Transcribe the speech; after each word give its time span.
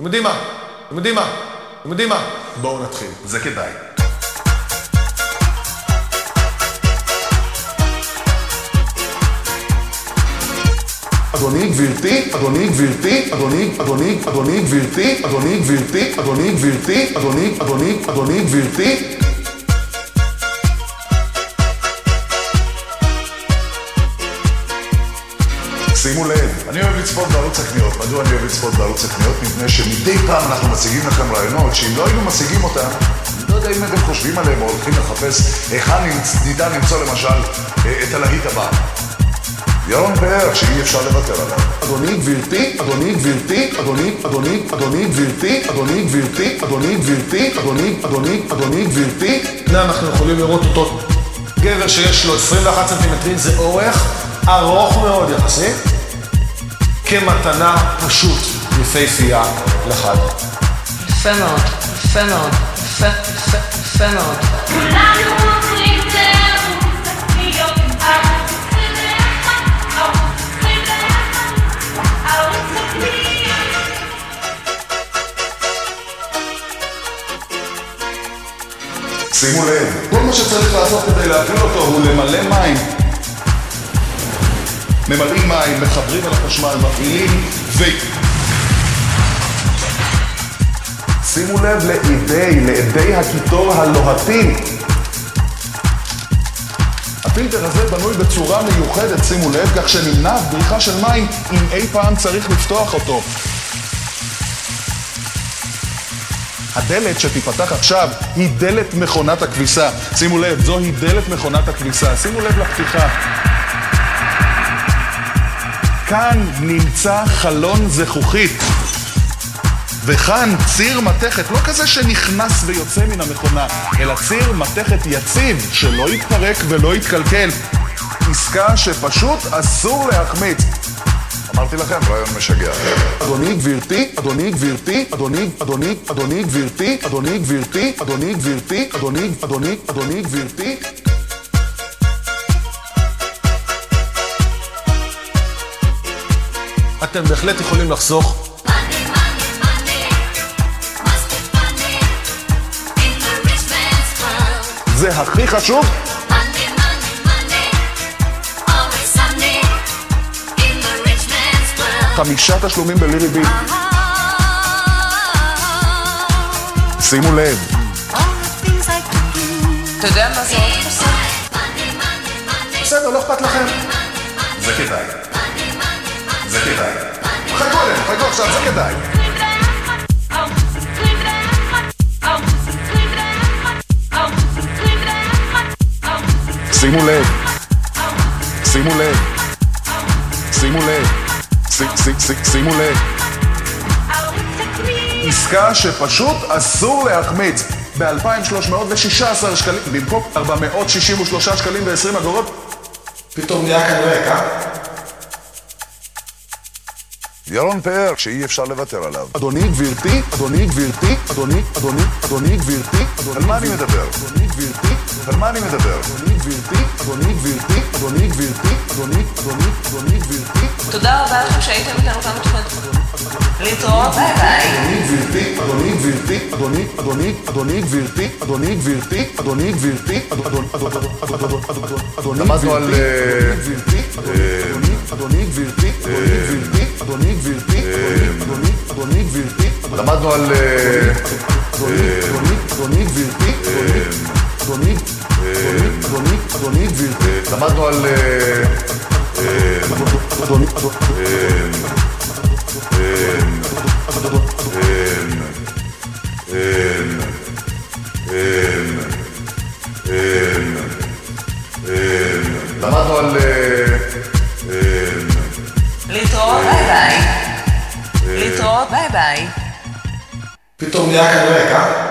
אתם 0.00 0.06
יודעים 0.06 0.22
מה? 0.22 0.40
אתם 0.86 0.96
יודעים 0.96 1.14
מה? 1.14 1.30
אתם 1.80 1.90
יודעים 1.90 2.08
מה? 2.08 2.30
בואו 2.60 2.82
נתחיל. 2.82 3.08
זה 3.24 3.40
כדאי. 3.40 3.70
אדוני 11.34 11.68
גבירתי, 11.68 12.34
אדוני 12.34 12.68
גבירתי, 12.68 13.34
אדוני, 13.34 13.70
אדוני, 13.80 14.18
אדוני 14.28 14.62
גבירתי, 14.62 15.24
אדוני 15.24 15.58
גבירתי, 15.58 16.12
אדוני 16.20 16.52
גבירתי, 16.52 17.16
אדוני, 17.16 17.56
אדוני, 17.60 17.98
אדוני 18.08 18.44
גבירתי. 18.44 19.20
שימו 25.94 26.24
לב, 26.24 26.50
אני 26.68 26.82
אוהב 26.82 26.96
לצפות 26.96 27.28
בערוץ 27.28 27.60
הקניות. 27.60 27.96
מדוע 27.96 28.22
אני 28.22 28.32
אוהב 28.32 28.44
לצפות 28.44 28.74
בערוץ 28.74 29.04
הקניות? 29.04 29.36
מפני 29.42 29.68
שמדי 29.68 30.18
פעם 30.18 30.52
אנחנו 30.52 30.68
מציגים 30.68 31.06
לכם 31.08 31.32
רעיונות 31.32 31.74
שאם 31.74 31.96
לא 31.96 32.06
היינו 32.06 32.20
מציגים 32.20 32.64
אותם, 32.64 32.88
אני 33.38 33.44
לא 33.48 33.54
יודע 33.54 33.70
אם 33.70 33.84
אתם 33.84 33.96
חושבים 33.96 34.38
עליהם 34.38 34.62
או 34.62 34.68
הולכים 34.68 34.94
לחפש 34.94 35.40
היכן 35.72 36.10
ניתן 36.46 36.72
למצוא 36.72 37.04
למשל 37.04 37.28
אה, 37.86 38.02
את 38.08 38.14
הלהיט 38.14 38.46
הבא. 38.46 38.70
ירון 39.88 40.14
פאר, 40.16 40.54
שאי 40.54 40.80
אפשר 40.80 40.98
לוותר 41.04 41.42
עליו. 41.42 41.58
אדוני 41.84 42.16
גבירתי, 42.16 42.76
אדוני 42.80 43.14
גבירתי, 43.14 43.70
אדוני, 43.80 44.14
אדוני, 44.26 44.62
אדוני 44.72 45.04
גבירתי, 45.04 45.62
אדוני 45.70 46.04
גבירתי, 46.04 46.58
אדוני 46.64 46.94
גבירתי, 46.96 47.58
אדוני, 47.58 47.96
אדוני, 48.04 48.42
אדוני 48.52 48.84
גבירתי. 48.84 49.42
הנה 49.66 49.82
אנחנו 49.82 50.08
יכולים 50.08 50.38
לראות 50.38 50.64
אותו 50.64 50.98
גבר 51.60 51.88
שיש 51.88 52.26
לו 52.26 52.36
21 52.36 52.88
סנטימטרים, 52.88 53.38
זה 53.38 53.58
אורך 53.58 54.29
ארוך 54.58 54.96
מאוד 54.96 55.30
יחסית, 55.30 55.76
כמתנה 57.04 57.76
פשוט 58.06 58.38
יפהפייה 58.80 59.42
לחג. 59.88 60.16
יפה 61.08 61.32
מאוד, 61.34 61.60
יפה 62.04 62.24
מאוד, 62.24 62.50
יפה, 62.76 63.06
יפה, 63.06 63.58
יפה 63.80 64.08
מאוד. 64.14 64.36
כולנו 64.66 65.30
עוברים 65.30 66.00
טירוף, 66.02 66.84
תקניות 67.02 67.70
עם 67.76 67.90
ערוץ 68.00 68.50
21, 68.68 69.52
ערוץ 69.98 70.18
21, 70.58 72.34
ערוץ 72.34 72.56
הקניות. 72.76 73.70
שימו 79.32 79.64
לב, 79.64 80.06
כל 80.10 80.20
מה 80.20 80.32
שצריך 80.32 80.74
לעשות 80.74 81.04
כדי 81.04 81.28
להפעיל 81.28 81.60
אותו 81.60 81.78
הוא 81.78 82.00
למלא 82.00 82.42
מים. 82.42 82.76
ממלאים 85.10 85.48
מים, 85.48 85.80
מחברים 85.80 86.24
אל 86.24 86.32
החשמל, 86.32 86.74
מפעילים 86.82 87.44
ו... 87.66 87.84
שימו 91.24 91.58
לב 91.58 91.84
לאידי, 91.84 92.60
לאדי 92.60 93.14
הקיטור 93.14 93.74
הלוהטים. 93.74 94.56
הפילטר 97.24 97.64
הזה 97.64 97.96
בנוי 97.96 98.14
בצורה 98.16 98.62
מיוחדת, 98.62 99.24
שימו 99.24 99.50
לב, 99.50 99.72
כך 99.76 99.88
שנמנעת 99.88 100.42
בריחה 100.50 100.80
של 100.80 101.00
מים 101.02 101.26
אם 101.52 101.66
אי 101.72 101.86
פעם 101.86 102.16
צריך 102.16 102.50
לפתוח 102.50 102.94
אותו. 102.94 103.22
הדלת 106.76 107.20
שתיפתח 107.20 107.72
עכשיו 107.72 108.08
היא 108.36 108.48
דלת 108.58 108.94
מכונת 108.94 109.42
הכביסה. 109.42 109.90
שימו 110.16 110.38
לב, 110.38 110.64
זוהי 110.64 110.90
דלת 110.90 111.28
מכונת 111.28 111.68
הכביסה. 111.68 112.16
שימו 112.16 112.40
לב 112.40 112.58
לפתיחה. 112.58 113.08
כאן 116.10 116.46
נמצא 116.60 117.24
חלון 117.26 117.88
זכוכית. 117.88 118.50
וכאן 120.04 120.54
ציר 120.76 121.00
מתכת, 121.00 121.50
לא 121.50 121.58
כזה 121.58 121.86
שנכנס 121.86 122.62
ויוצא 122.66 123.06
מן 123.06 123.20
המכונה, 123.20 123.66
אלא 124.00 124.14
ציר 124.28 124.52
מתכת 124.52 125.06
יציב, 125.06 125.68
שלא 125.72 126.08
יתפרק 126.08 126.56
ולא 126.68 126.94
יתקלקל. 126.96 127.48
עסקה 128.30 128.76
שפשוט 128.76 129.38
אסור 129.50 130.08
להחמיץ. 130.08 130.58
אמרתי 131.54 131.76
לכם, 131.76 131.98
רעיון 132.08 132.28
משגע. 132.36 132.72
אדוני 133.22 133.54
גבירתי, 133.54 134.08
אדוני 134.18 134.50
גבירתי, 134.50 135.04
אדוני, 135.14 135.48
אדוני, 135.62 135.94
אדוני 136.10 136.42
גבירתי, 136.42 136.98
אדוני 137.06 137.38
גבירתי, 137.38 137.92
אדוני 138.02 138.34
גבירתי, 138.34 138.88
אדוני, 138.94 139.30
אדוני, 139.44 139.76
אדוני 139.90 140.22
גבירתי. 140.22 140.76
אתם 147.04 147.24
בהחלט 147.24 147.60
יכולים 147.60 147.90
לחסוך. 147.90 148.50
זה 154.96 155.20
הכי 155.20 155.46
חשוב. 155.48 155.86
חמישה 162.16 162.68
תשלומים 162.68 162.96
בלילי 162.96 163.28
בי. 163.28 163.42
שימו 167.00 167.36
לב. 167.36 167.58
אתה 169.98 170.06
יודע 170.06 170.28
מה 170.28 170.44
זה 170.44 170.56
עוד 170.56 170.72
בסדר, 172.82 173.10
לא 173.10 173.18
אכפת 173.20 173.40
לכם. 173.40 173.66
זה 174.60 174.72
כדאי. 174.72 175.29
כדאי. 176.74 176.92
חכו 177.54 177.78
עלינו, 177.78 178.04
חכו 178.04 178.26
עכשיו, 178.26 178.46
זה 178.52 178.70
כדאי. 178.70 178.94
שימו 186.72 187.06
לב, 187.06 187.26
שימו 188.64 188.90
לב, 188.98 189.16
שימו 190.52 190.78
לב, 190.78 191.06
שימו 192.42 192.70
לב. 192.78 192.96
עסקה 195.28 195.74
שפשוט 195.74 196.36
אסור 196.48 197.04
להחמיץ. 197.04 197.64
ב-2,316 197.98 199.56
שקלים, 199.56 199.80
במקום 199.92 200.22
463 200.36 201.48
שקלים 201.48 201.82
ו-20 201.86 202.18
אגורות, 202.18 202.76
פתאום 203.34 203.64
נהיה 203.64 203.88
כאן 203.88 203.96
ריק, 203.96 204.26
אה? 204.26 204.79
ירון 207.50 207.80
פאר, 207.80 208.12
שאי 208.16 208.44
אפשר 208.44 208.64
לוותר 208.64 209.04
עליו. 209.04 209.26
אדוני 209.36 209.60
גבירתי, 209.68 210.20
אדוני 210.34 210.66
גבירתי, 210.66 211.14
אדוני, 211.32 211.62
אדוני, 211.78 212.02
אדוני 212.24 212.56
גבירתי, 212.56 212.96
אדוני 213.20 213.36
על 213.36 213.44
מה 213.46 213.58
אני 213.58 213.68
מדבר? 213.68 214.04
אדוני 214.26 214.46
גבירתי, 214.46 214.88
על 215.26 215.36
מה 215.36 215.50
אני 215.50 215.60
מדבר? 215.60 216.00
אדוני 216.16 216.34
גבירתי, 216.38 216.74
אדוני 217.02 217.34
גבירתי, 217.34 217.78
אדוני 217.96 218.28
אדוני, 218.92 219.22
אדוני, 219.40 219.64
אדוני 219.88 220.18
גבירתי, 220.18 220.66
תודה 220.90 221.24
רבה 221.24 221.44
לכם 221.44 221.60
שהייתם 221.60 221.90
איתנו 221.96 222.22
כאן 222.22 222.32
בתוכנית. 222.40 223.60
להתראות, 223.60 224.14
ביי 224.14 224.34
ביי. 224.40 224.78
אדוני 224.78 225.00
גבירתי, 225.06 225.58
אדוני 225.62 225.92
גבירתי, 225.92 226.38
אדוני, 226.54 226.84
אדוני, 226.98 227.34
אדוני 227.48 227.80
גבירתי, 227.80 228.28
אדוני 228.42 228.74
גבירתי, 228.74 229.24
אדוני 229.38 229.70
אדון- 229.72 230.66
אדוני 230.72 230.90
אה, 230.90 232.12
אדוני 232.18 232.42
גבירתי, 232.44 234.00
אדוני, 234.18 234.94
אדוני 235.12 235.44
גבירתי, 235.44 235.90
אדוני 236.04 236.24
גבירתי, 236.44 236.86
אדוני 237.40 237.54
גבירתי, 237.54 237.80
אדוני, 238.42 238.70
אדוני 238.90 239.24
גבירתי, 239.24 239.68
אדוני, 239.84 240.02
למדנו 240.02 240.32
על... 240.32 240.52
אה, 240.52 241.12
אדוני, 241.74 241.96
אדוני, 242.72 243.04
אדוני 243.04 243.04
אדוני, 243.04 243.64
אדוני, 244.62 244.96
אדוני, 246.06 246.36
אדוני 246.56 246.86
גבירתי, 246.86 247.50
למדנו 247.52 247.86
על... 247.86 248.06
אה, 248.06 248.64
אדוני, 250.44 250.66
אדוני, 250.76 250.90
ביי. 270.90 271.10
להתראות, 271.10 271.48
ביי 271.48 271.66
ביי. 271.66 272.09